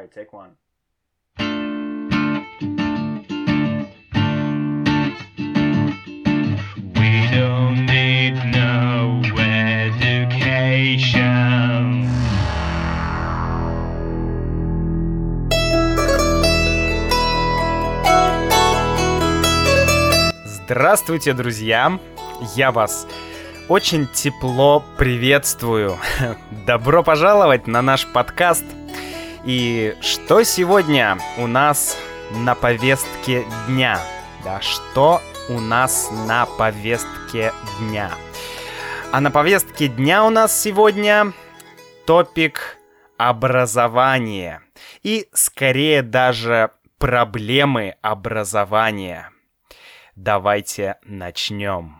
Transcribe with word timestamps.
Alright, 0.00 0.14
take 0.14 0.32
one. 0.32 0.52
We 6.96 7.28
don't 7.30 7.84
need 7.84 8.36
no 8.46 9.20
education. 10.08 10.80
Здравствуйте, 20.46 21.34
друзья! 21.34 22.00
Я 22.56 22.72
вас 22.72 23.06
очень 23.68 24.06
тепло 24.06 24.82
приветствую. 24.96 25.98
Добро 26.66 27.02
пожаловать 27.02 27.66
на 27.66 27.82
наш 27.82 28.06
подкаст. 28.06 28.64
И 29.44 29.96
что 30.02 30.42
сегодня 30.42 31.18
у 31.38 31.46
нас 31.46 31.96
на 32.32 32.54
повестке 32.54 33.44
дня? 33.66 33.98
Да, 34.44 34.60
что 34.60 35.20
у 35.48 35.60
нас 35.60 36.10
на 36.26 36.44
повестке 36.44 37.52
дня? 37.78 38.10
А 39.12 39.20
на 39.20 39.30
повестке 39.30 39.88
дня 39.88 40.24
у 40.24 40.30
нас 40.30 40.58
сегодня 40.60 41.32
топик 42.06 42.76
образование. 43.16 44.60
И 45.02 45.28
скорее 45.32 46.02
даже 46.02 46.70
проблемы 46.98 47.96
образования. 48.02 49.30
Давайте 50.16 50.96
начнем. 51.02 51.96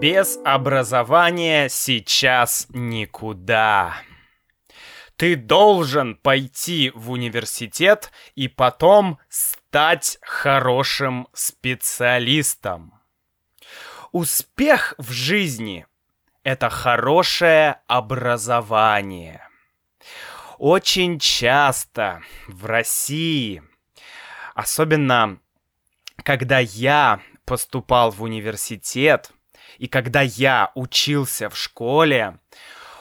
Без 0.00 0.38
образования 0.46 1.68
сейчас 1.68 2.66
никуда. 2.70 3.96
Ты 5.16 5.36
должен 5.36 6.16
пойти 6.16 6.90
в 6.94 7.10
университет 7.10 8.10
и 8.34 8.48
потом 8.48 9.18
стать 9.28 10.16
хорошим 10.22 11.28
специалистом. 11.34 12.94
Успех 14.10 14.94
в 14.96 15.10
жизни– 15.10 15.86
это 16.44 16.70
хорошее 16.70 17.82
образование. 17.86 19.46
Очень 20.56 21.18
часто 21.18 22.22
в 22.48 22.64
России, 22.64 23.62
особенно 24.54 25.40
когда 26.24 26.58
я 26.58 27.20
поступал 27.44 28.10
в 28.10 28.22
университет 28.22 29.30
и 29.78 29.86
когда 29.86 30.20
я 30.20 30.70
учился 30.74 31.48
в 31.50 31.56
школе, 31.56 32.38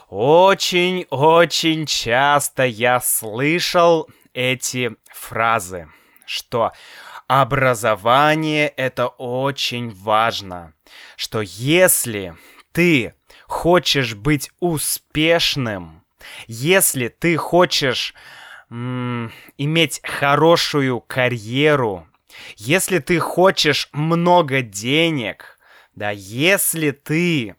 очень-очень 0.10 1.86
часто 1.86 2.66
я 2.66 3.00
слышал 3.00 4.10
эти 4.34 4.96
фразы, 5.14 5.88
что 6.26 6.72
образование 7.28 8.70
это 8.70 9.08
очень 9.08 9.92
важно, 9.92 10.74
что 11.16 11.42
если 11.42 12.36
ты 12.72 13.14
хочешь 13.46 14.16
быть 14.16 14.52
успешным, 14.60 16.04
если 16.48 17.08
ты 17.08 17.38
хочешь 17.38 18.14
м- 18.70 19.32
иметь 19.58 20.02
хорошую 20.04 21.02
карьеру, 21.02 22.08
если 22.58 23.00
ты 23.00 23.20
хочешь 23.20 23.90
много 23.92 24.62
денег, 24.62 25.59
да, 26.00 26.12
если 26.12 26.92
ты 26.92 27.58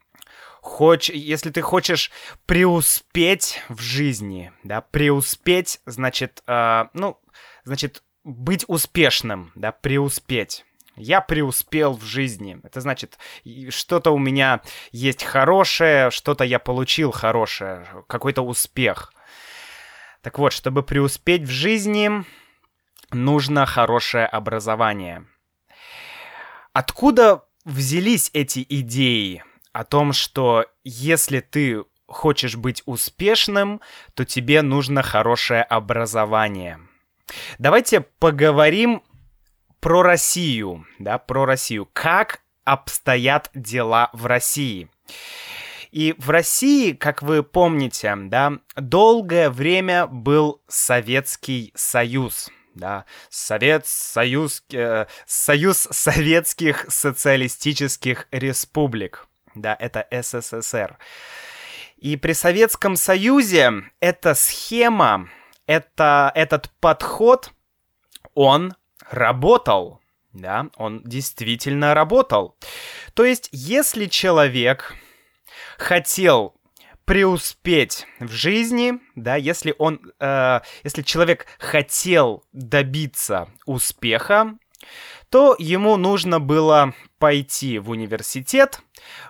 хоч... 0.63 1.11
если 1.11 1.51
ты 1.51 1.61
хочешь 1.61 2.11
преуспеть 2.47 3.63
в 3.69 3.83
жизни, 3.83 4.51
да, 4.65 4.81
преуспеть, 4.81 5.81
значит, 5.85 6.43
э, 6.47 6.87
ну, 6.95 7.21
значит, 7.65 8.03
быть 8.25 8.65
успешным, 8.67 9.53
да, 9.55 9.73
преуспеть. 9.73 10.65
Я 10.97 11.21
преуспел 11.21 11.93
в 11.93 12.03
жизни. 12.03 12.59
Это 12.63 12.81
значит, 12.81 13.19
что-то 13.69 14.11
у 14.11 14.19
меня 14.19 14.63
есть 14.91 15.23
хорошее, 15.23 16.11
что-то 16.11 16.45
я 16.45 16.59
получил 16.59 17.11
хорошее, 17.11 17.87
какой-то 18.07 18.41
успех. 18.41 19.13
Так 20.23 20.39
вот, 20.39 20.55
чтобы 20.55 20.83
преуспеть 20.83 21.43
в 21.43 21.51
жизни, 21.51 22.25
нужно 23.11 23.67
хорошее 23.67 24.25
образование. 24.25 25.27
Откуда 26.73 27.45
взялись 27.65 28.31
эти 28.33 28.65
идеи? 28.69 29.43
о 29.73 29.85
том, 29.85 30.13
что 30.13 30.67
если 30.85 31.41
ты 31.41 31.85
хочешь 32.07 32.57
быть 32.57 32.83
успешным, 32.87 33.81
то 34.15 34.25
тебе 34.25 34.63
нужно 34.63 35.03
хорошее 35.03 35.63
образование. 35.63 36.81
Давайте 37.59 38.01
поговорим 38.01 39.03
про 39.79 40.03
Россию, 40.03 40.87
да, 40.99 41.19
про 41.19 41.45
Россию. 41.45 41.89
Как 41.93 42.41
обстоят 42.65 43.51
дела 43.55 44.11
в 44.13 44.27
России? 44.27 44.89
И 45.93 46.15
в 46.19 46.31
России, 46.31 46.93
как 46.93 47.23
вы 47.23 47.43
помните, 47.43 48.15
да, 48.17 48.59
долгое 48.77 49.51
время 49.51 50.07
был 50.07 50.61
Советский 50.69 51.73
Союз. 51.75 52.51
Да, 52.75 53.05
Совет, 53.29 53.87
Союз, 53.87 54.63
э, 54.73 55.07
Союз 55.27 55.89
Советских 55.91 56.87
Социалистических 56.89 58.29
Республик. 58.31 59.27
Да, 59.55 59.77
это 59.79 60.07
СССР. 60.11 60.99
И 61.97 62.17
при 62.17 62.33
Советском 62.33 62.97
Союзе 62.97 63.73
эта 63.99 64.35
схема, 64.35 65.29
это, 65.67 66.33
этот 66.35 66.71
подход, 66.81 67.53
он 68.35 68.75
работал. 69.11 70.01
Да, 70.33 70.69
он 70.77 71.03
действительно 71.03 71.93
работал. 71.93 72.57
То 73.15 73.25
есть, 73.25 73.49
если 73.51 74.07
человек 74.07 74.95
хотел 75.77 76.55
преуспеть 77.05 78.07
в 78.19 78.31
жизни, 78.31 79.01
да, 79.15 79.37
если 79.37 79.75
он, 79.79 80.01
э, 80.19 80.61
если 80.85 81.03
человек 81.03 81.47
хотел 81.59 82.45
добиться 82.53 83.49
успеха, 83.67 84.57
то 85.29 85.55
ему 85.59 85.97
нужно 85.97 86.41
было 86.41 86.95
пойти 87.19 87.79
в 87.79 87.91
университет, 87.91 88.81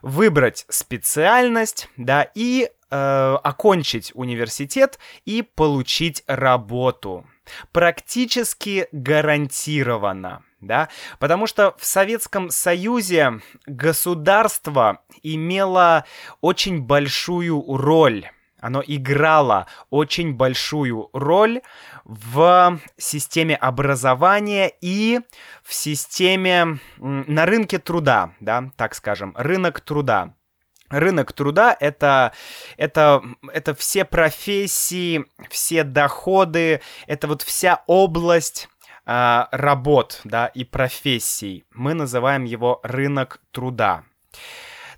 выбрать 0.02 0.64
специальность, 0.68 1.88
да, 1.96 2.26
и 2.34 2.70
э, 2.90 3.36
окончить 3.42 4.12
университет 4.14 4.98
и 5.24 5.42
получить 5.42 6.22
работу. 6.26 7.26
Практически 7.72 8.88
гарантированно, 8.92 10.42
да, 10.60 10.88
потому 11.18 11.46
что 11.46 11.74
в 11.78 11.84
Советском 11.84 12.50
Союзе 12.50 13.40
государство 13.66 15.02
имело 15.22 16.04
очень 16.40 16.82
большую 16.82 17.64
роль 17.66 18.30
оно 18.60 18.82
играло 18.86 19.66
очень 19.88 20.34
большую 20.34 21.08
роль 21.12 21.62
в 22.04 22.78
системе 22.96 23.56
образования 23.56 24.72
и 24.80 25.20
в 25.62 25.74
системе 25.74 26.78
на 26.98 27.46
рынке 27.46 27.78
труда, 27.78 28.34
да, 28.40 28.70
так 28.76 28.94
скажем, 28.94 29.34
рынок 29.36 29.80
труда. 29.80 30.34
Рынок 30.90 31.32
труда 31.32 31.76
это, 31.78 32.32
это, 32.76 33.22
это 33.52 33.74
все 33.74 34.04
профессии, 34.04 35.24
все 35.48 35.84
доходы, 35.84 36.80
это 37.06 37.28
вот 37.28 37.42
вся 37.42 37.84
область 37.86 38.68
э, 39.06 39.44
работ, 39.50 40.20
да, 40.24 40.46
и 40.46 40.64
профессий. 40.64 41.64
Мы 41.72 41.94
называем 41.94 42.44
его 42.44 42.80
рынок 42.82 43.40
труда. 43.50 44.04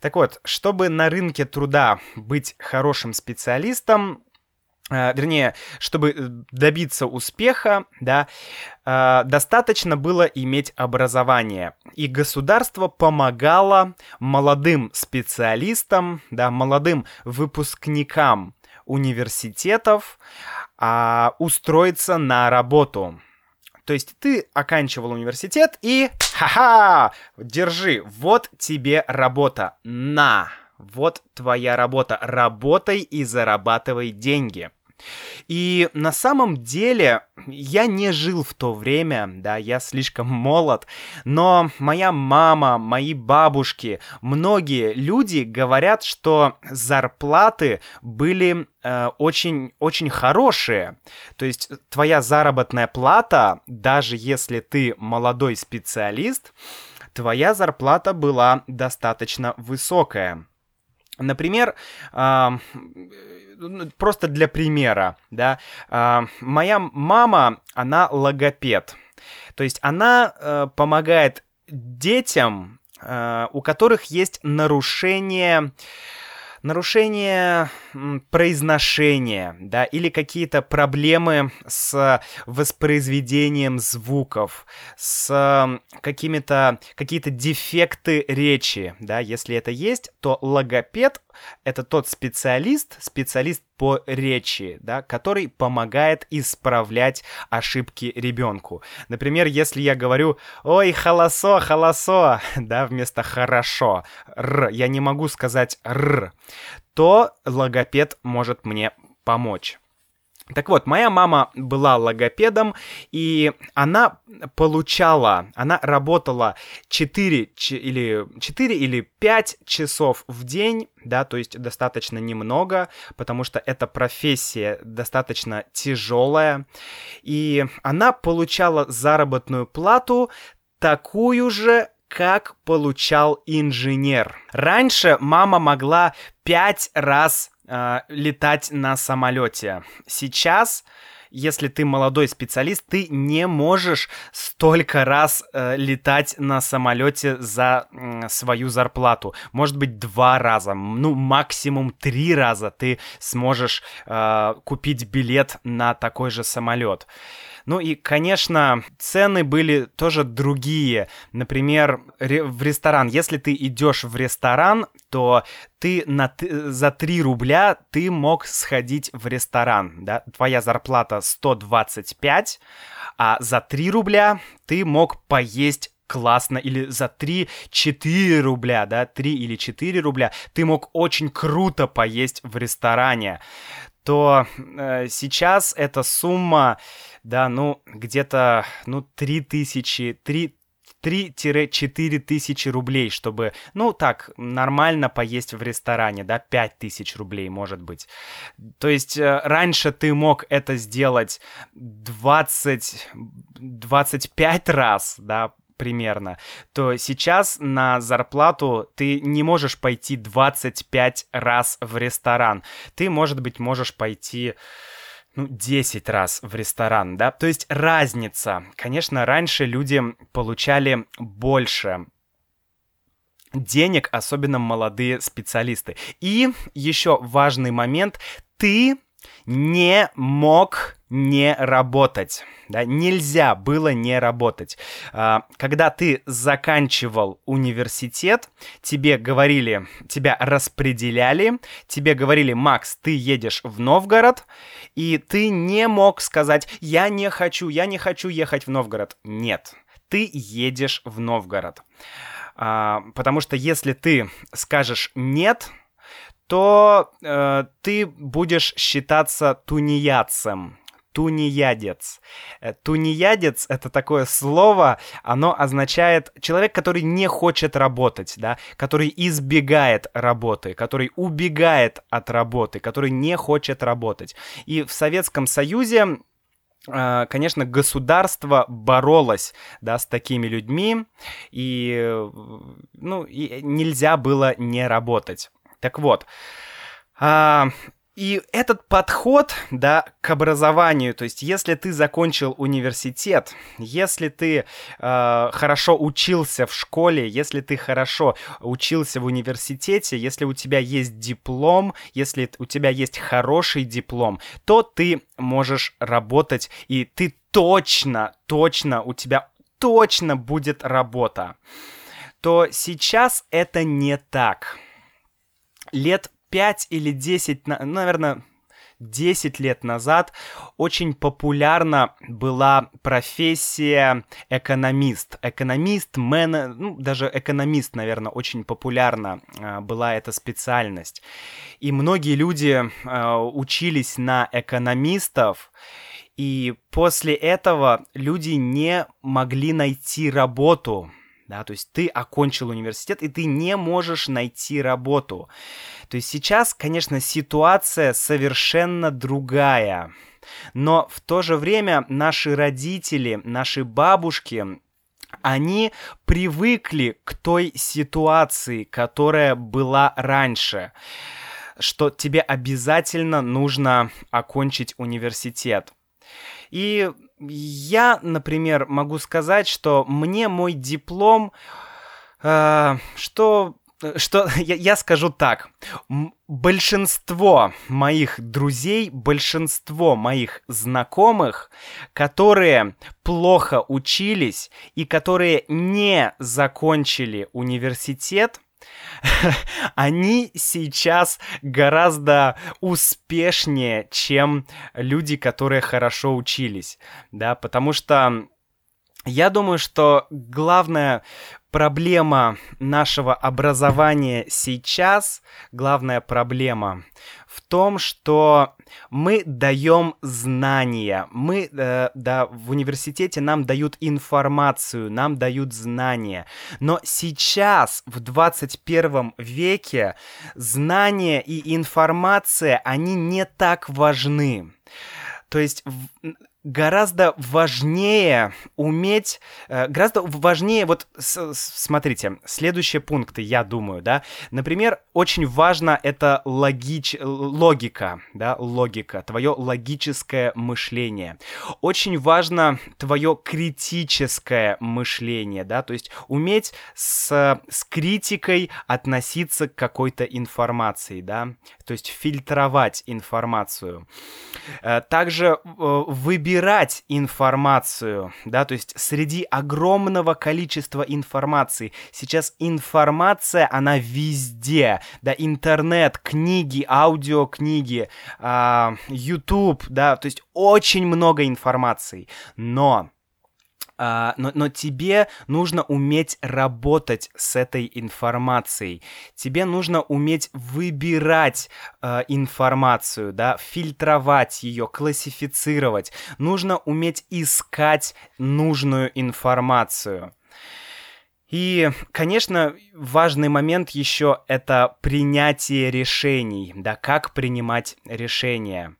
Так 0.00 0.16
вот, 0.16 0.40
чтобы 0.44 0.88
на 0.88 1.08
рынке 1.08 1.44
труда 1.44 2.00
быть 2.16 2.56
хорошим 2.58 3.12
специалистом, 3.12 4.22
Uh, 4.90 5.16
вернее, 5.16 5.54
чтобы 5.78 6.10
э, 6.10 6.14
добиться 6.50 7.06
успеха, 7.06 7.86
да, 8.00 8.26
uh, 8.84 9.24
достаточно 9.24 9.96
было 9.96 10.24
иметь 10.24 10.74
образование. 10.76 11.74
И 11.94 12.08
государство 12.08 12.88
помогало 12.88 13.94
молодым 14.18 14.90
специалистам, 14.92 16.20
да, 16.30 16.50
молодым 16.50 17.06
выпускникам 17.24 18.54
университетов 18.84 20.18
устроиться 21.38 22.18
на 22.18 22.50
работу. 22.50 23.20
То 23.84 23.92
есть 23.92 24.14
ты 24.18 24.48
оканчивал 24.54 25.12
университет 25.12 25.78
и 25.82 26.10
ха-ха, 26.34 27.12
держи, 27.36 28.02
вот 28.04 28.50
тебе 28.58 29.04
работа, 29.08 29.76
на, 29.84 30.48
вот 30.78 31.22
твоя 31.34 31.76
работа, 31.76 32.18
работай 32.20 33.00
и 33.00 33.24
зарабатывай 33.24 34.10
деньги. 34.10 34.70
И 35.48 35.88
на 35.92 36.12
самом 36.12 36.62
деле 36.62 37.22
я 37.46 37.86
не 37.86 38.12
жил 38.12 38.42
в 38.42 38.54
то 38.54 38.72
время, 38.74 39.28
да, 39.28 39.56
я 39.56 39.80
слишком 39.80 40.26
молод, 40.26 40.86
но 41.24 41.70
моя 41.78 42.12
мама, 42.12 42.78
мои 42.78 43.14
бабушки, 43.14 44.00
многие 44.20 44.92
люди 44.94 45.40
говорят, 45.40 46.02
что 46.02 46.58
зарплаты 46.70 47.80
были 48.00 48.66
э, 48.82 49.06
очень, 49.18 49.72
очень 49.78 50.10
хорошие. 50.10 50.98
То 51.36 51.44
есть 51.44 51.70
твоя 51.88 52.22
заработная 52.22 52.86
плата, 52.86 53.60
даже 53.66 54.16
если 54.16 54.60
ты 54.60 54.94
молодой 54.98 55.56
специалист, 55.56 56.52
твоя 57.12 57.54
зарплата 57.54 58.12
была 58.12 58.64
достаточно 58.66 59.54
высокая. 59.56 60.46
Например, 61.18 61.74
ну, 62.12 63.90
просто 63.96 64.28
для 64.28 64.48
примера, 64.48 65.16
да, 65.30 65.58
моя 66.40 66.78
мама, 66.78 67.58
она 67.74 68.08
логопед. 68.10 68.96
То 69.54 69.64
есть 69.64 69.78
она 69.82 70.34
э, 70.38 70.66
помогает 70.74 71.44
детям, 71.68 72.80
э, 73.00 73.46
у 73.52 73.62
которых 73.62 74.04
есть 74.04 74.40
нарушение 74.42 75.72
нарушение 76.62 77.70
произношения, 78.30 79.56
да, 79.60 79.84
или 79.84 80.08
какие-то 80.08 80.62
проблемы 80.62 81.52
с 81.66 82.20
воспроизведением 82.46 83.78
звуков, 83.78 84.66
с 84.96 85.80
какими-то 86.00 86.78
какие-то 86.94 87.30
дефекты 87.30 88.24
речи, 88.28 88.94
да, 89.00 89.18
если 89.18 89.56
это 89.56 89.70
есть, 89.70 90.10
то 90.20 90.38
логопед 90.40 91.20
это 91.64 91.82
тот 91.82 92.08
специалист, 92.08 92.96
специалист 93.02 93.62
по 93.76 94.00
речи, 94.06 94.78
да, 94.80 95.02
который 95.02 95.48
помогает 95.48 96.26
исправлять 96.30 97.24
ошибки 97.50 98.12
ребенку. 98.14 98.82
Например, 99.08 99.46
если 99.46 99.80
я 99.80 99.94
говорю 99.94 100.38
«Ой, 100.62 100.92
холосо, 100.92 101.58
холосо», 101.60 102.40
да, 102.56 102.86
вместо 102.86 103.22
«хорошо», 103.22 104.04
«р», 104.36 104.68
я 104.68 104.88
не 104.88 105.00
могу 105.00 105.28
сказать 105.28 105.78
«р», 105.84 106.32
то 106.94 107.32
логопед 107.44 108.18
может 108.22 108.64
мне 108.64 108.92
помочь. 109.24 109.78
Так 110.54 110.68
вот, 110.68 110.86
моя 110.86 111.08
мама 111.08 111.50
была 111.54 111.96
логопедом, 111.96 112.74
и 113.12 113.52
она 113.74 114.18
получала, 114.56 115.46
она 115.54 115.78
работала 115.82 116.56
4 116.88 117.50
или, 117.70 118.26
4 118.40 118.76
или 118.76 119.00
5 119.00 119.58
часов 119.64 120.24
в 120.26 120.44
день, 120.44 120.88
да, 121.04 121.24
то 121.24 121.36
есть 121.36 121.58
достаточно 121.58 122.18
немного, 122.18 122.88
потому 123.16 123.44
что 123.44 123.62
эта 123.64 123.86
профессия 123.86 124.80
достаточно 124.82 125.64
тяжелая, 125.72 126.66
и 127.22 127.64
она 127.82 128.12
получала 128.12 128.90
заработную 128.90 129.66
плату 129.66 130.28
такую 130.80 131.50
же, 131.50 131.88
как 132.14 132.56
получал 132.64 133.42
инженер. 133.46 134.36
Раньше 134.52 135.16
мама 135.18 135.58
могла 135.58 136.12
пять 136.42 136.90
раз 136.92 137.50
э, 137.66 138.00
летать 138.08 138.68
на 138.70 138.96
самолете. 138.96 139.82
Сейчас 140.06 140.84
если 141.34 141.68
ты 141.68 141.86
молодой 141.86 142.28
специалист, 142.28 142.84
ты 142.86 143.08
не 143.08 143.46
можешь 143.46 144.10
столько 144.32 145.06
раз 145.06 145.42
э, 145.54 145.76
летать 145.78 146.34
на 146.36 146.60
самолете 146.60 147.38
за 147.40 147.88
э, 147.90 148.28
свою 148.28 148.68
зарплату. 148.68 149.34
Может 149.52 149.78
быть, 149.78 149.98
два 149.98 150.38
раза, 150.38 150.74
ну, 150.74 151.14
максимум 151.14 151.90
три 151.90 152.34
раза 152.34 152.70
ты 152.70 152.98
сможешь 153.18 153.82
э, 154.04 154.54
купить 154.64 155.06
билет 155.06 155.56
на 155.64 155.94
такой 155.94 156.30
же 156.30 156.44
самолет. 156.44 157.06
Ну 157.66 157.80
и, 157.80 157.94
конечно, 157.94 158.82
цены 158.98 159.44
были 159.44 159.86
тоже 159.96 160.24
другие. 160.24 161.08
Например, 161.32 162.00
в 162.18 162.62
ресторан. 162.62 163.08
Если 163.08 163.38
ты 163.38 163.54
идешь 163.54 164.04
в 164.04 164.16
ресторан, 164.16 164.86
то 165.10 165.44
ты 165.78 166.04
на, 166.06 166.34
за 166.40 166.90
3 166.90 167.22
рубля 167.22 167.76
ты 167.90 168.10
мог 168.10 168.46
сходить 168.46 169.10
в 169.12 169.26
ресторан, 169.26 170.04
да? 170.04 170.24
Твоя 170.36 170.60
зарплата 170.60 171.20
125, 171.20 172.60
а 173.18 173.36
за 173.40 173.60
3 173.60 173.90
рубля 173.90 174.40
ты 174.66 174.84
мог 174.84 175.24
поесть 175.26 175.92
классно, 176.12 176.58
или 176.58 176.86
за 176.90 177.06
3-4 177.06 178.40
рубля, 178.40 178.84
да, 178.84 179.06
3 179.06 179.34
или 179.34 179.56
4 179.56 180.00
рубля, 180.00 180.30
ты 180.52 180.66
мог 180.66 180.90
очень 180.92 181.30
круто 181.30 181.86
поесть 181.86 182.40
в 182.42 182.58
ресторане, 182.58 183.40
то 184.04 184.46
э, 184.56 185.06
сейчас 185.08 185.74
эта 185.76 186.02
сумма 186.02 186.78
да, 187.22 187.48
ну, 187.48 187.82
где-то, 187.86 188.64
ну, 188.86 189.02
3 189.02 189.40
тысячи, 189.42 190.18
3 190.22 190.56
3-4 191.02 192.20
тысячи 192.20 192.68
рублей, 192.68 193.10
чтобы, 193.10 193.52
ну, 193.74 193.92
так, 193.92 194.30
нормально 194.36 195.08
поесть 195.08 195.52
в 195.52 195.60
ресторане, 195.60 196.22
да, 196.22 196.38
5 196.38 196.78
тысяч 196.78 197.16
рублей, 197.16 197.48
может 197.48 197.82
быть. 197.82 198.06
То 198.78 198.86
есть 198.88 199.18
э, 199.18 199.40
раньше 199.42 199.90
ты 199.90 200.14
мог 200.14 200.44
это 200.48 200.76
сделать 200.76 201.40
20, 201.74 203.08
25 203.54 204.68
раз, 204.68 205.16
да, 205.18 205.54
примерно, 205.82 206.38
то 206.72 206.96
сейчас 206.96 207.56
на 207.58 208.00
зарплату 208.00 208.88
ты 208.94 209.20
не 209.20 209.42
можешь 209.42 209.80
пойти 209.80 210.14
25 210.14 211.26
раз 211.32 211.76
в 211.80 211.96
ресторан. 211.96 212.62
Ты, 212.94 213.10
может 213.10 213.40
быть, 213.40 213.58
можешь 213.58 213.92
пойти 213.92 214.54
ну, 215.34 215.48
10 215.50 216.08
раз 216.08 216.38
в 216.42 216.54
ресторан, 216.54 217.16
да? 217.16 217.32
То 217.32 217.48
есть 217.48 217.66
разница. 217.68 218.62
Конечно, 218.76 219.26
раньше 219.26 219.64
люди 219.64 220.00
получали 220.30 221.04
больше 221.18 222.06
денег, 223.52 224.08
особенно 224.12 224.60
молодые 224.60 225.20
специалисты. 225.20 225.96
И 226.20 226.48
еще 226.74 227.18
важный 227.20 227.72
момент. 227.72 228.20
Ты 228.56 228.98
не 229.46 230.10
мог 230.14 230.96
не 231.08 231.54
работать. 231.58 232.44
Да, 232.68 232.84
нельзя 232.84 233.54
было 233.54 233.92
не 233.92 234.18
работать. 234.18 234.78
А, 235.12 235.42
когда 235.58 235.90
ты 235.90 236.22
заканчивал 236.24 237.38
университет, 237.44 238.48
тебе 238.80 239.18
говорили, 239.18 239.86
тебя 240.08 240.36
распределяли, 240.40 241.58
тебе 241.86 242.14
говорили, 242.14 242.54
Макс, 242.54 242.96
ты 242.96 243.14
едешь 243.14 243.60
в 243.62 243.78
Новгород, 243.78 244.46
и 244.94 245.18
ты 245.18 245.50
не 245.50 245.86
мог 245.86 246.22
сказать, 246.22 246.66
я 246.80 247.10
не 247.10 247.28
хочу, 247.28 247.68
я 247.68 247.84
не 247.84 247.98
хочу 247.98 248.28
ехать 248.28 248.66
в 248.66 248.70
Новгород. 248.70 249.18
Нет, 249.22 249.74
ты 250.08 250.30
едешь 250.32 251.02
в 251.04 251.20
Новгород. 251.20 251.82
А, 252.56 253.02
потому 253.14 253.40
что 253.42 253.56
если 253.56 253.92
ты 253.92 254.30
скажешь 254.54 255.10
нет, 255.14 255.70
то 256.52 257.10
э, 257.22 257.64
ты 257.80 258.04
будешь 258.04 258.74
считаться 258.76 259.54
тунеядцем. 259.64 260.76
Тунеядец. 261.12 262.20
Э, 262.60 262.74
тунеядец— 262.74 263.64
это 263.70 263.88
такое 263.88 264.26
слово, 264.26 264.98
оно 265.22 265.58
означает 265.58 266.30
человек, 266.42 266.74
который 266.74 267.00
не 267.00 267.26
хочет 267.26 267.74
работать, 267.74 268.34
да, 268.36 268.58
который 268.76 269.10
избегает 269.16 270.08
работы, 270.12 270.74
который 270.74 271.10
убегает 271.16 272.00
от 272.10 272.28
работы, 272.28 272.80
который 272.80 273.10
не 273.10 273.34
хочет 273.38 273.82
работать. 273.82 274.36
И 274.66 274.82
в 274.82 274.92
Советском 274.92 275.46
Союзе 275.46 276.18
э, 276.86 277.26
конечно, 277.30 277.64
государство 277.64 278.66
боролось, 278.68 279.54
да, 279.80 279.98
с 279.98 280.04
такими 280.04 280.48
людьми, 280.48 281.06
и, 281.50 282.28
ну, 282.92 283.22
и 283.22 283.62
нельзя 283.62 284.18
было 284.18 284.54
не 284.58 284.86
работать. 284.86 285.50
Так 285.82 285.98
вот, 285.98 286.26
а, 287.18 287.70
и 288.14 288.40
этот 288.52 288.86
подход, 288.86 289.52
да, 289.72 290.04
к 290.20 290.30
образованию, 290.30 291.12
то 291.12 291.24
есть 291.24 291.42
если 291.42 291.74
ты 291.74 291.92
закончил 291.92 292.54
университет, 292.56 293.52
если 293.78 294.28
ты 294.28 294.58
э, 294.58 295.50
хорошо 295.52 296.00
учился 296.00 296.66
в 296.66 296.72
школе, 296.72 297.26
если 297.26 297.60
ты 297.62 297.76
хорошо 297.76 298.36
учился 298.60 299.20
в 299.20 299.24
университете, 299.24 300.16
если 300.16 300.44
у 300.44 300.52
тебя 300.52 300.78
есть 300.78 301.18
диплом, 301.18 301.94
если 302.14 302.48
у 302.58 302.64
тебя 302.64 302.90
есть 302.90 303.18
хороший 303.18 303.82
диплом, 303.82 304.38
то 304.64 304.84
ты 304.84 305.22
можешь 305.36 305.96
работать, 305.98 306.70
и 306.86 307.04
ты 307.04 307.34
точно, 307.50 308.36
точно, 308.46 309.02
у 309.02 309.14
тебя 309.14 309.48
точно 309.78 310.36
будет 310.36 310.84
работа. 310.84 311.56
То 312.40 312.68
сейчас 312.70 313.44
это 313.50 313.82
не 313.82 314.16
так 314.16 314.78
лет 315.92 316.30
5 316.50 316.88
или 316.90 317.12
10, 317.12 317.66
ну, 317.68 317.76
наверное, 317.84 318.42
10 318.98 319.60
лет 319.60 319.84
назад 319.84 320.32
очень 320.76 321.14
популярна 321.14 322.14
была 322.28 322.90
профессия 323.02 324.24
экономист. 324.48 325.38
Экономист, 325.42 326.16
мен... 326.16 326.50
ну, 326.50 326.96
даже 326.96 327.30
экономист, 327.32 327.96
наверное, 327.96 328.30
очень 328.30 328.64
популярна 328.64 329.40
э, 329.58 329.80
была 329.80 330.14
эта 330.14 330.32
специальность. 330.32 331.22
И 331.80 331.92
многие 331.92 332.34
люди 332.34 332.82
э, 333.04 333.36
учились 333.36 334.18
на 334.18 334.48
экономистов, 334.52 335.72
и 336.36 336.74
после 336.90 337.34
этого 337.34 338.04
люди 338.14 338.52
не 338.52 339.06
могли 339.20 339.72
найти 339.72 340.30
работу 340.30 341.10
да, 341.52 341.64
то 341.64 341.72
есть 341.72 341.92
ты 341.92 342.06
окончил 342.06 342.70
университет, 342.70 343.22
и 343.22 343.28
ты 343.28 343.44
не 343.44 343.76
можешь 343.76 344.26
найти 344.28 344.80
работу. 344.80 345.50
То 346.08 346.16
есть 346.16 346.26
сейчас, 346.26 346.72
конечно, 346.72 347.20
ситуация 347.20 348.14
совершенно 348.14 349.10
другая. 349.10 350.14
Но 350.72 351.06
в 351.10 351.20
то 351.20 351.42
же 351.42 351.58
время 351.58 352.06
наши 352.08 352.56
родители, 352.56 353.38
наши 353.44 353.84
бабушки, 353.84 354.64
они 355.42 355.92
привыкли 356.24 357.20
к 357.22 357.34
той 357.34 357.70
ситуации, 357.74 358.84
которая 358.84 359.54
была 359.54 360.14
раньше, 360.16 360.92
что 361.78 362.08
тебе 362.08 362.40
обязательно 362.40 363.42
нужно 363.42 364.10
окончить 364.30 364.94
университет. 364.96 365.92
И 366.70 367.10
я, 367.48 368.18
например, 368.22 368.86
могу 368.86 369.18
сказать, 369.18 369.68
что 369.68 370.04
мне 370.06 370.48
мой 370.48 370.72
диплом, 370.72 371.52
э, 372.42 372.96
что 373.16 373.76
что 374.16 374.48
я, 374.56 374.74
я 374.74 374.96
скажу 374.96 375.30
так. 375.30 375.70
Большинство 376.48 377.72
моих 377.88 378.40
друзей, 378.40 379.10
большинство 379.10 380.16
моих 380.16 380.62
знакомых, 380.68 381.70
которые 382.12 382.96
плохо 383.22 383.84
учились 383.86 384.70
и 384.94 385.04
которые 385.04 385.64
не 385.68 386.34
закончили 386.38 387.48
университет, 387.52 388.60
они 389.94 390.50
сейчас 390.54 391.38
гораздо 391.62 392.56
успешнее, 392.80 394.08
чем 394.10 394.66
люди, 394.94 395.36
которые 395.36 395.80
хорошо 395.80 396.34
учились, 396.36 396.98
да, 397.30 397.54
потому 397.54 397.92
что 397.92 398.46
я 399.24 399.50
думаю, 399.50 399.78
что 399.78 400.26
главная 400.30 401.22
проблема 401.72 402.58
нашего 402.78 403.34
образования 403.34 404.44
сейчас, 404.48 405.42
главная 405.72 406.20
проблема 406.20 407.02
в 407.52 407.60
том, 407.60 407.98
что 407.98 408.76
мы 409.10 409.42
даем 409.44 410.14
знания. 410.22 411.26
Мы, 411.30 411.68
э, 411.70 412.10
да, 412.14 412.46
в 412.46 412.70
университете 412.70 413.40
нам 413.40 413.64
дают 413.64 413.96
информацию, 414.00 415.10
нам 415.10 415.36
дают 415.36 415.72
знания. 415.72 416.46
Но 416.80 417.00
сейчас, 417.02 418.02
в 418.06 418.20
21 418.20 419.34
веке, 419.36 420.16
знания 420.54 421.42
и 421.42 421.74
информация, 421.74 422.80
они 422.84 423.14
не 423.14 423.44
так 423.44 423.88
важны. 423.88 424.72
То 425.48 425.58
есть 425.58 425.84
гораздо 426.64 427.34
важнее 427.36 428.52
уметь, 428.76 429.40
э, 429.68 429.88
гораздо 429.88 430.22
важнее, 430.22 430.86
вот 430.86 431.06
смотрите, 431.18 432.38
следующие 432.44 433.00
пункты, 433.00 433.42
я 433.42 433.64
думаю, 433.64 434.02
да, 434.02 434.22
например, 434.50 435.00
очень 435.12 435.46
важно 435.46 435.98
это 436.02 436.42
логич, 436.44 437.16
логика, 437.20 438.20
да, 438.34 438.56
логика, 438.58 439.22
твое 439.22 439.50
логическое 439.50 440.52
мышление. 440.54 441.38
Очень 441.80 442.18
важно 442.18 442.78
твое 442.96 443.38
критическое 443.42 444.76
мышление, 444.80 445.64
да, 445.64 445.82
то 445.82 445.92
есть 445.92 446.10
уметь 446.28 446.72
с, 446.94 447.60
с 447.68 447.84
критикой 447.84 448.70
относиться 448.86 449.68
к 449.68 449.74
какой-то 449.74 450.24
информации, 450.24 451.20
да, 451.22 451.54
то 451.84 451.92
есть 451.92 452.06
фильтровать 452.06 453.02
информацию. 453.06 454.06
Э, 454.82 455.00
также 455.00 455.58
э, 455.64 456.04
выбирать 456.52 457.04
информацию, 457.08 458.32
да, 458.44 458.64
то 458.64 458.74
есть 458.74 458.92
среди 458.96 459.44
огромного 459.50 460.34
количества 460.34 461.02
информации. 461.02 461.92
Сейчас 462.12 462.54
информация, 462.58 463.66
она 463.70 463.96
везде, 463.98 465.00
да, 465.22 465.34
интернет, 465.36 466.18
книги, 466.18 466.84
аудиокниги, 466.86 468.10
YouTube, 469.08 469.84
да, 469.88 470.16
то 470.16 470.26
есть 470.26 470.42
очень 470.52 471.06
много 471.06 471.46
информации. 471.46 472.28
Но 472.56 473.10
Uh, 473.98 474.32
но, 474.36 474.50
но 474.54 474.68
тебе 474.68 475.28
нужно 475.46 475.82
уметь 475.82 476.38
работать 476.40 477.30
с 477.36 477.56
этой 477.56 477.90
информацией. 477.94 479.02
Тебе 479.34 479.64
нужно 479.64 480.00
уметь 480.02 480.50
выбирать 480.52 481.70
uh, 482.00 482.24
информацию, 482.26 483.32
да, 483.32 483.56
фильтровать 483.58 484.62
ее, 484.62 484.88
классифицировать. 484.88 486.12
Нужно 486.38 486.78
уметь 486.78 487.24
искать 487.30 488.14
нужную 488.38 489.12
информацию. 489.14 490.34
И, 491.52 491.90
конечно, 492.12 492.74
важный 492.94 493.50
момент 493.50 493.90
еще 493.90 494.40
это 494.48 494.96
принятие 495.02 495.90
решений, 495.90 496.72
да, 496.74 496.96
как 496.96 497.34
принимать 497.34 497.98
решения. 498.06 498.96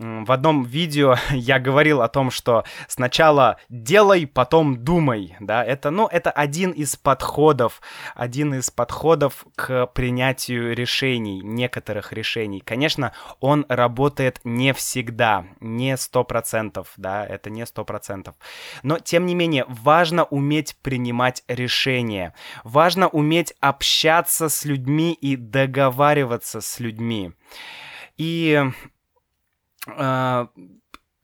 В 0.00 0.32
одном 0.32 0.64
видео 0.64 1.16
я 1.30 1.58
говорил 1.58 2.00
о 2.00 2.08
том, 2.08 2.30
что 2.30 2.64
сначала 2.88 3.58
делай, 3.68 4.26
потом 4.26 4.82
думай, 4.82 5.36
да, 5.40 5.62
это, 5.62 5.90
ну, 5.90 6.06
это 6.06 6.30
один 6.30 6.70
из 6.70 6.96
подходов, 6.96 7.82
один 8.14 8.54
из 8.54 8.70
подходов 8.70 9.44
к 9.56 9.86
принятию 9.88 10.74
решений, 10.74 11.42
некоторых 11.42 12.14
решений. 12.14 12.60
Конечно, 12.60 13.12
он 13.40 13.66
работает 13.68 14.40
не 14.42 14.72
всегда, 14.72 15.44
не 15.60 15.98
сто 15.98 16.24
процентов, 16.24 16.94
да, 16.96 17.26
это 17.26 17.50
не 17.50 17.66
сто 17.66 17.84
процентов. 17.84 18.36
Но, 18.82 18.98
тем 18.98 19.26
не 19.26 19.34
менее, 19.34 19.66
важно 19.68 20.24
уметь 20.24 20.78
принимать 20.80 21.44
решения, 21.46 22.32
важно 22.64 23.08
уметь 23.08 23.52
общаться 23.60 24.48
с 24.48 24.64
людьми 24.64 25.12
и 25.12 25.36
договариваться 25.36 26.62
с 26.62 26.80
людьми. 26.80 27.32
И 28.16 28.62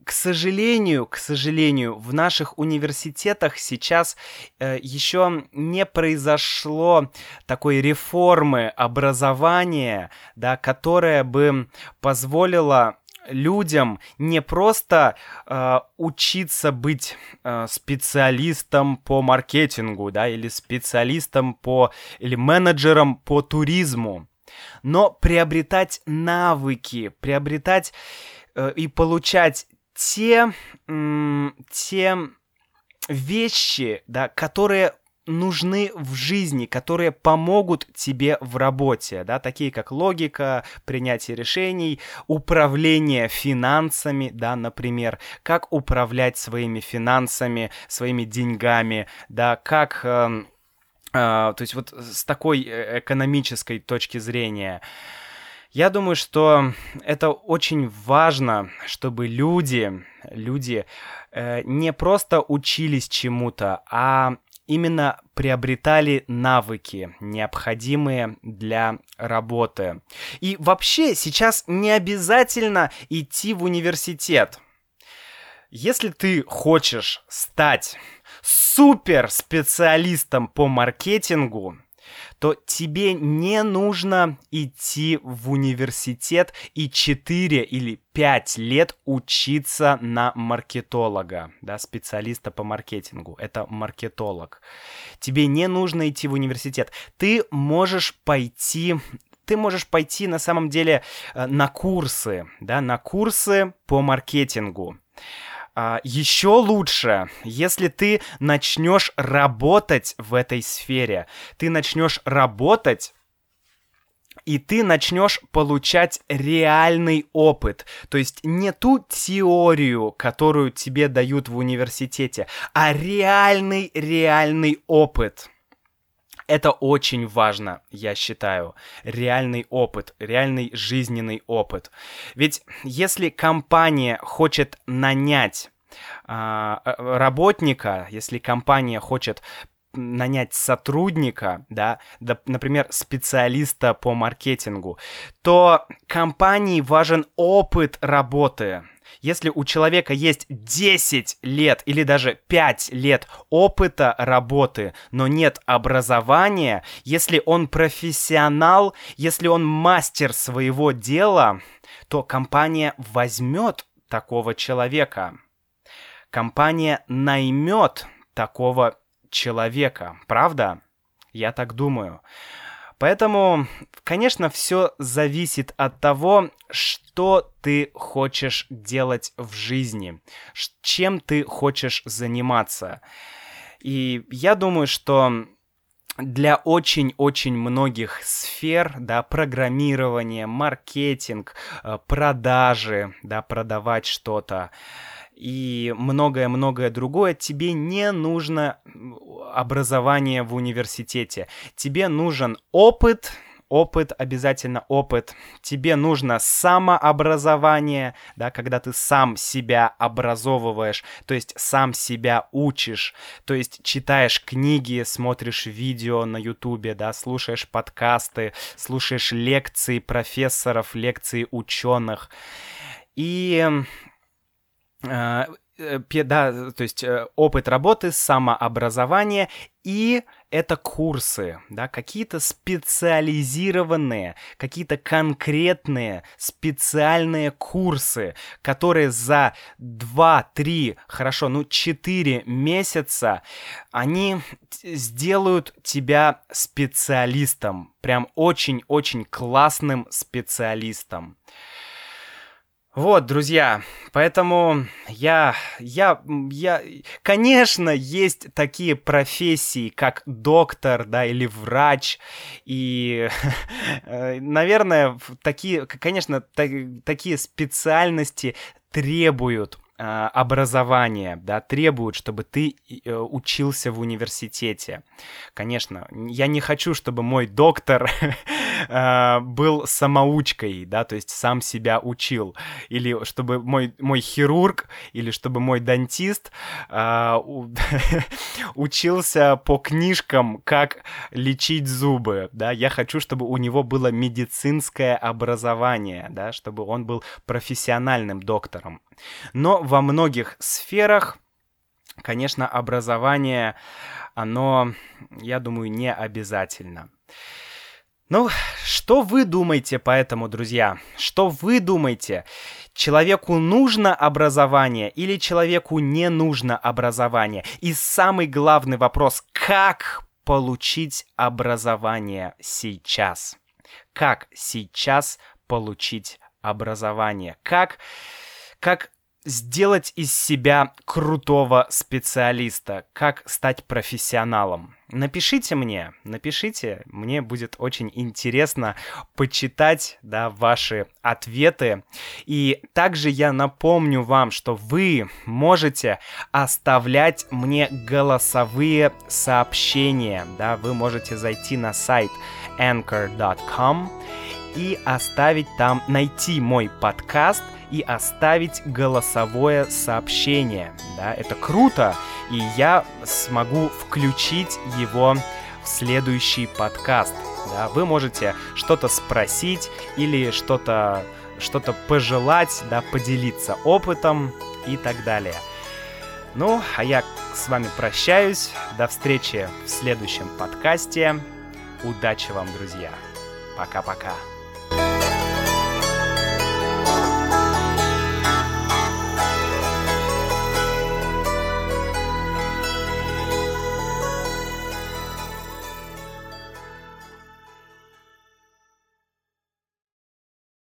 к 0.06 0.12
сожалению, 0.12 1.04
к 1.06 1.16
сожалению, 1.16 1.98
в 1.98 2.14
наших 2.14 2.58
университетах 2.60 3.58
сейчас 3.58 4.16
э, 4.60 4.78
еще 4.80 5.48
не 5.50 5.84
произошло 5.84 7.10
такой 7.44 7.80
реформы 7.80 8.68
образования, 8.68 10.10
да, 10.36 10.56
которая 10.56 11.25
бы 11.25 11.68
позволила 12.00 12.98
людям 13.28 13.98
не 14.18 14.40
просто 14.40 15.16
э, 15.44 15.80
учиться 15.96 16.70
быть 16.70 17.16
э, 17.42 17.66
специалистом 17.68 18.98
по 18.98 19.22
маркетингу, 19.22 20.12
да, 20.12 20.28
или 20.28 20.46
специалистом 20.46 21.54
по 21.54 21.90
или 22.20 22.36
менеджером 22.36 23.16
по 23.16 23.42
туризму, 23.42 24.28
но 24.84 25.10
приобретать 25.10 26.00
навыки, 26.06 27.08
приобретать 27.20 27.92
и 28.75 28.88
получать 28.88 29.66
те, 29.94 30.52
те 31.70 32.18
вещи, 33.08 34.02
да, 34.06 34.28
которые 34.28 34.92
нужны 35.26 35.90
в 35.94 36.14
жизни, 36.14 36.66
которые 36.66 37.10
помогут 37.10 37.86
тебе 37.94 38.38
в 38.40 38.56
работе, 38.56 39.25
да, 39.25 39.38
такие 39.40 39.70
как 39.72 39.90
логика, 39.90 40.64
принятие 40.84 41.36
решений, 41.36 42.00
управление 42.28 43.28
финансами, 43.28 44.30
да, 44.32 44.54
например, 44.56 45.18
как 45.42 45.72
управлять 45.72 46.36
своими 46.36 46.80
финансами, 46.80 47.70
своими 47.88 48.25
деньгами, 48.25 49.08
да, 49.28 49.56
как, 49.56 50.00
э, 50.04 50.44
э, 51.12 51.12
то 51.12 51.56
есть 51.58 51.75
вот 51.75 51.92
с 51.92 52.25
такой 52.25 52.62
э, 52.62 53.00
экономической 53.00 53.80
точки 53.80 54.18
зрения, 54.18 54.80
э, 54.80 55.25
я 55.76 55.90
думаю, 55.90 56.16
что 56.16 56.73
это 57.04 57.30
очень 57.30 57.90
важно, 58.06 58.71
чтобы 58.87 59.26
люди, 59.26 59.92
люди 60.30 60.87
э, 61.33 61.61
не 61.64 61.92
просто 61.92 62.40
учились 62.40 63.11
чему-то, 63.11 63.83
а 63.90 64.38
именно 64.66 65.21
приобретали 65.35 66.25
навыки, 66.28 67.14
необходимые 67.21 68.38
для 68.40 69.00
работы. 69.18 70.00
И 70.40 70.56
вообще 70.59 71.14
сейчас 71.14 71.64
не 71.66 71.90
обязательно 71.90 72.90
идти 73.11 73.52
в 73.52 73.62
университет. 73.62 74.59
Если 75.68 76.09
ты 76.09 76.42
хочешь 76.47 77.23
стать 77.28 77.99
супер 78.40 79.30
специалистом 79.30 80.49
по 80.49 80.68
маркетингу, 80.68 81.76
то 82.38 82.55
тебе 82.55 83.14
не 83.14 83.62
нужно 83.62 84.38
идти 84.50 85.19
в 85.23 85.50
университет 85.50 86.52
и 86.75 86.90
4 86.90 87.62
или 87.62 88.00
5 88.12 88.59
лет 88.59 88.97
учиться 89.05 89.99
на 90.00 90.33
маркетолога, 90.35 91.52
да, 91.62 91.78
специалиста 91.78 92.50
по 92.50 92.64
маркетингу. 92.64 93.37
Это 93.38 93.66
маркетолог. 93.69 94.61
Тебе 95.19 95.47
не 95.47 95.66
нужно 95.69 96.09
идти 96.09 96.28
в 96.28 96.35
университет. 96.35 96.93
Ты 97.16 97.45
можешь 97.50 98.14
пойти 98.25 98.97
ты 99.47 99.57
можешь 99.57 99.87
пойти 99.87 100.26
на 100.26 100.40
самом 100.40 100.69
деле 100.69 101.02
э, 101.35 101.47
на 101.47 101.69
курсы, 101.69 102.49
да, 102.61 102.81
на 102.81 102.99
курсы 102.99 103.73
по 103.87 104.02
маркетингу. 104.02 104.99
А, 105.78 106.00
еще 106.04 106.49
лучше, 106.49 107.28
если 107.45 107.88
ты 107.88 108.23
начнешь 108.40 109.12
работать 109.16 110.14
в 110.16 110.33
этой 110.33 110.62
сфере. 110.62 111.26
Ты 111.59 111.68
начнешь 111.68 112.21
работать 112.25 113.12
и 114.47 114.59
ты 114.59 114.85
начнешь 114.85 115.40
получать 115.50 116.21
реальный 116.28 117.26
опыт. 117.33 117.85
То 118.09 118.16
есть 118.16 118.40
не 118.42 118.73
ту 118.73 119.04
теорию, 119.06 120.12
которую 120.12 120.71
тебе 120.71 121.09
дают 121.09 121.49
в 121.49 121.56
университете, 121.59 122.47
а 122.73 122.92
реальный, 122.92 123.90
реальный 123.92 124.83
опыт. 124.87 125.50
Это 126.46 126.70
очень 126.70 127.26
важно, 127.26 127.80
я 127.90 128.14
считаю. 128.14 128.74
Реальный 129.02 129.66
опыт, 129.68 130.14
реальный 130.18 130.70
жизненный 130.72 131.42
опыт. 131.46 131.90
Ведь 132.34 132.62
если 132.84 133.30
компания 133.30 134.18
хочет 134.22 134.78
нанять 134.86 135.70
а, 136.24 136.82
э, 136.84 136.94
работника, 136.98 138.06
если 138.10 138.38
компания 138.38 139.00
хочет 139.00 139.42
нанять 139.92 140.54
сотрудника, 140.54 141.64
да, 141.68 141.98
да, 142.20 142.38
например, 142.46 142.86
специалиста 142.90 143.94
по 143.94 144.14
маркетингу, 144.14 144.98
то 145.42 145.86
компании 146.06 146.80
важен 146.80 147.26
опыт 147.36 147.98
работы, 148.00 148.84
если 149.20 149.50
у 149.54 149.64
человека 149.64 150.12
есть 150.12 150.46
10 150.48 151.38
лет 151.42 151.82
или 151.86 152.02
даже 152.02 152.38
5 152.46 152.90
лет 152.92 153.28
опыта 153.50 154.14
работы, 154.18 154.94
но 155.10 155.26
нет 155.26 155.60
образования, 155.66 156.84
если 157.04 157.42
он 157.44 157.68
профессионал, 157.68 158.94
если 159.16 159.48
он 159.48 159.64
мастер 159.64 160.32
своего 160.32 160.92
дела, 160.92 161.60
то 162.08 162.22
компания 162.22 162.94
возьмет 162.96 163.86
такого 164.08 164.54
человека. 164.54 165.38
Компания 166.30 167.04
наймет 167.08 168.06
такого 168.34 168.98
человека, 169.30 170.18
правда? 170.26 170.80
Я 171.32 171.52
так 171.52 171.75
думаю. 171.75 172.20
Поэтому, 172.98 173.66
конечно, 174.04 174.48
все 174.48 174.92
зависит 174.98 175.74
от 175.76 176.00
того, 176.00 176.50
что 176.70 177.52
ты 177.60 177.90
хочешь 177.94 178.66
делать 178.70 179.32
в 179.36 179.54
жизни, 179.54 180.20
чем 180.80 181.20
ты 181.20 181.44
хочешь 181.44 182.02
заниматься. 182.06 183.02
И 183.80 184.24
я 184.30 184.54
думаю, 184.54 184.86
что 184.86 185.46
для 186.18 186.56
очень-очень 186.56 187.54
многих 187.54 188.20
сфер, 188.22 188.94
да, 188.98 189.22
программирование, 189.22 190.46
маркетинг, 190.46 191.54
э, 191.84 191.98
продажи, 192.06 193.14
да, 193.22 193.42
продавать 193.42 194.06
что-то, 194.06 194.70
и 195.37 195.95
многое-многое 195.97 196.90
другое, 196.90 197.35
тебе 197.35 197.73
не 197.75 198.11
нужно 198.11 198.78
образование 199.52 200.43
в 200.43 200.55
университете. 200.55 201.47
Тебе 201.76 202.09
нужен 202.09 202.57
опыт, 202.73 203.33
опыт, 203.69 204.12
обязательно 204.16 204.85
опыт. 204.88 205.35
Тебе 205.61 205.97
нужно 205.97 206.38
самообразование, 206.38 208.14
да, 208.37 208.50
когда 208.50 208.81
ты 208.81 208.93
сам 208.93 209.37
себя 209.37 209.95
образовываешь, 209.99 211.05
то 211.26 211.35
есть 211.35 211.52
сам 211.57 211.93
себя 211.93 212.49
учишь, 212.52 213.14
то 213.45 213.55
есть 213.55 213.83
читаешь 213.83 214.43
книги, 214.43 215.02
смотришь 215.05 215.66
видео 215.66 216.25
на 216.25 216.38
ютубе, 216.38 216.95
да, 216.95 217.12
слушаешь 217.12 217.69
подкасты, 217.69 218.52
слушаешь 218.76 219.33
лекции 219.33 219.99
профессоров, 219.99 220.95
лекции 220.95 221.47
ученых. 221.50 222.31
И 223.16 223.69
да, 226.25 226.70
то 226.70 226.82
есть 226.82 227.04
э, 227.04 227.26
опыт 227.36 227.68
работы, 227.68 228.10
самообразование 228.10 229.48
и 229.84 230.22
это 230.50 230.76
курсы, 230.76 231.60
да, 231.68 231.86
какие-то 231.86 232.40
специализированные, 232.40 234.36
какие-то 234.56 234.96
конкретные 234.96 236.22
специальные 236.38 237.50
курсы, 237.50 238.34
которые 238.62 239.10
за 239.10 239.54
2-3, 239.78 240.96
хорошо, 241.09 241.48
ну 241.48 241.64
4 241.64 242.44
месяца, 242.46 243.42
они 243.92 244.40
сделают 244.83 245.74
тебя 245.83 246.40
специалистом, 246.50 247.94
прям 248.00 248.28
очень-очень 248.35 249.24
классным 249.26 250.07
специалистом. 250.11 251.37
Вот, 252.96 253.26
друзья, 253.26 253.82
поэтому 254.12 254.87
я, 255.06 255.54
я, 255.78 256.22
я, 256.50 256.82
конечно, 257.20 257.90
есть 257.90 258.46
такие 258.54 258.96
профессии, 258.96 259.90
как 259.90 260.22
доктор, 260.24 261.04
да, 261.04 261.26
или 261.26 261.44
врач, 261.44 262.18
и, 262.64 263.28
э, 264.06 264.40
наверное, 264.40 265.18
такие, 265.42 265.85
конечно, 265.85 266.40
такие 266.40 267.37
специальности 267.37 268.56
требуют 268.90 269.78
а, 269.98 270.28
образование, 270.28 271.37
да, 271.37 271.62
требуют, 271.62 272.16
чтобы 272.16 272.44
ты 272.44 272.76
э, 272.87 273.14
учился 273.14 273.90
в 273.90 274.00
университете. 274.00 275.02
Конечно, 275.54 276.06
я 276.28 276.46
не 276.48 276.61
хочу, 276.61 276.92
чтобы 276.92 277.22
мой 277.22 277.46
доктор 277.46 278.11
а, 278.88 279.40
был 279.40 279.86
самоучкой, 279.86 280.84
да, 280.84 281.04
то 281.04 281.14
есть 281.14 281.30
сам 281.30 281.60
себя 281.60 282.00
учил, 282.00 282.56
или 282.88 283.24
чтобы 283.24 283.62
мой, 283.62 283.94
мой 283.98 284.20
хирург, 284.20 284.88
или 285.12 285.30
чтобы 285.30 285.60
мой 285.60 285.80
дантист 285.80 286.50
а, 286.88 287.40
учился 288.74 289.56
по 289.56 289.78
книжкам, 289.78 290.60
как 290.64 291.04
лечить 291.30 291.86
зубы, 291.86 292.48
да, 292.52 292.70
я 292.70 292.90
хочу, 292.90 293.20
чтобы 293.20 293.46
у 293.46 293.56
него 293.56 293.82
было 293.82 294.10
медицинское 294.10 295.16
образование, 295.16 296.28
да, 296.30 296.52
чтобы 296.52 296.84
он 296.84 297.06
был 297.06 297.22
профессиональным 297.46 298.42
доктором. 298.42 299.00
Но 299.52 299.82
во 299.82 300.02
многих 300.02 300.56
сферах, 300.58 301.38
конечно, 302.22 302.66
образование, 302.66 303.76
оно, 304.34 304.92
я 305.40 305.60
думаю, 305.60 305.90
не 305.90 306.12
обязательно. 306.12 307.10
Ну, 308.28 308.48
что 308.84 309.22
вы 309.22 309.44
думаете 309.44 310.00
по 310.00 310.10
этому, 310.10 310.48
друзья? 310.48 310.98
Что 311.16 311.48
вы 311.48 311.78
думаете? 311.78 312.44
Человеку 312.92 313.58
нужно 313.58 314.12
образование 314.12 315.10
или 315.10 315.36
человеку 315.36 316.00
не 316.00 316.28
нужно 316.28 316.76
образование? 316.76 317.64
И 317.80 317.92
самый 317.92 318.48
главный 318.48 318.96
вопрос, 318.96 319.44
как 319.52 320.24
получить 320.44 321.24
образование 321.36 322.56
сейчас? 322.58 323.56
Как 324.12 324.48
сейчас 324.52 325.38
получить 325.68 326.40
образование? 326.62 327.56
Как 327.62 327.98
как 328.80 329.10
сделать 329.46 330.12
из 330.16 330.32
себя 330.32 330.92
крутого 331.04 331.87
специалиста, 331.88 333.06
как 333.12 333.42
стать 333.46 333.85
профессионалом. 333.85 334.94
Напишите 335.09 335.76
мне, 335.76 336.12
напишите, 336.24 337.02
мне 337.06 337.40
будет 337.40 337.76
очень 337.78 338.11
интересно 338.12 338.96
почитать, 339.37 340.18
да, 340.22 340.50
ваши 340.50 341.06
ответы. 341.22 342.02
И 342.44 342.82
также 342.92 343.30
я 343.30 343.52
напомню 343.52 344.22
вам, 344.22 344.50
что 344.50 344.74
вы 344.74 345.30
можете 345.44 346.18
оставлять 346.50 347.46
мне 347.52 347.88
голосовые 347.88 349.12
сообщения, 349.28 350.44
да, 350.59 350.76
вы 350.76 350.92
можете 350.92 351.37
зайти 351.37 351.76
на 351.76 351.92
сайт 351.92 352.30
anchor.com 352.80 354.11
и 354.74 354.98
оставить 355.04 355.68
там, 355.78 356.02
найти 356.09 356.61
мой 356.61 356.90
подкаст– 357.00 357.62
и 357.90 358.01
оставить 358.03 358.83
голосовое 358.85 359.87
сообщение. 359.87 360.92
Да, 361.16 361.35
это 361.35 361.55
круто, 361.55 362.14
и 362.51 362.61
я 362.77 363.05
смогу 363.25 363.88
включить 363.88 364.79
его 364.99 365.35
в 365.83 365.88
следующий 365.88 366.66
подкаст. 366.66 367.35
Да, 367.72 367.88
вы 367.88 368.05
можете 368.07 368.55
что-то 368.75 369.09
спросить 369.09 369.90
или 370.16 370.51
что-то 370.51 371.25
что-то 371.59 371.94
пожелать, 372.07 372.85
да, 372.90 373.01
поделиться 373.01 373.77
опытом 373.85 374.53
и 374.87 374.96
так 374.96 375.25
далее. 375.25 375.55
Ну, 376.55 376.83
а 376.96 377.05
я 377.05 377.22
с 377.55 377.68
вами 377.68 377.88
прощаюсь. 377.96 378.70
До 378.96 379.07
встречи 379.07 379.68
в 379.85 379.88
следующем 379.88 380.49
подкасте. 380.59 381.38
Удачи 382.03 382.51
вам, 382.53 382.66
друзья. 382.72 383.11
Пока-пока. 383.77 384.33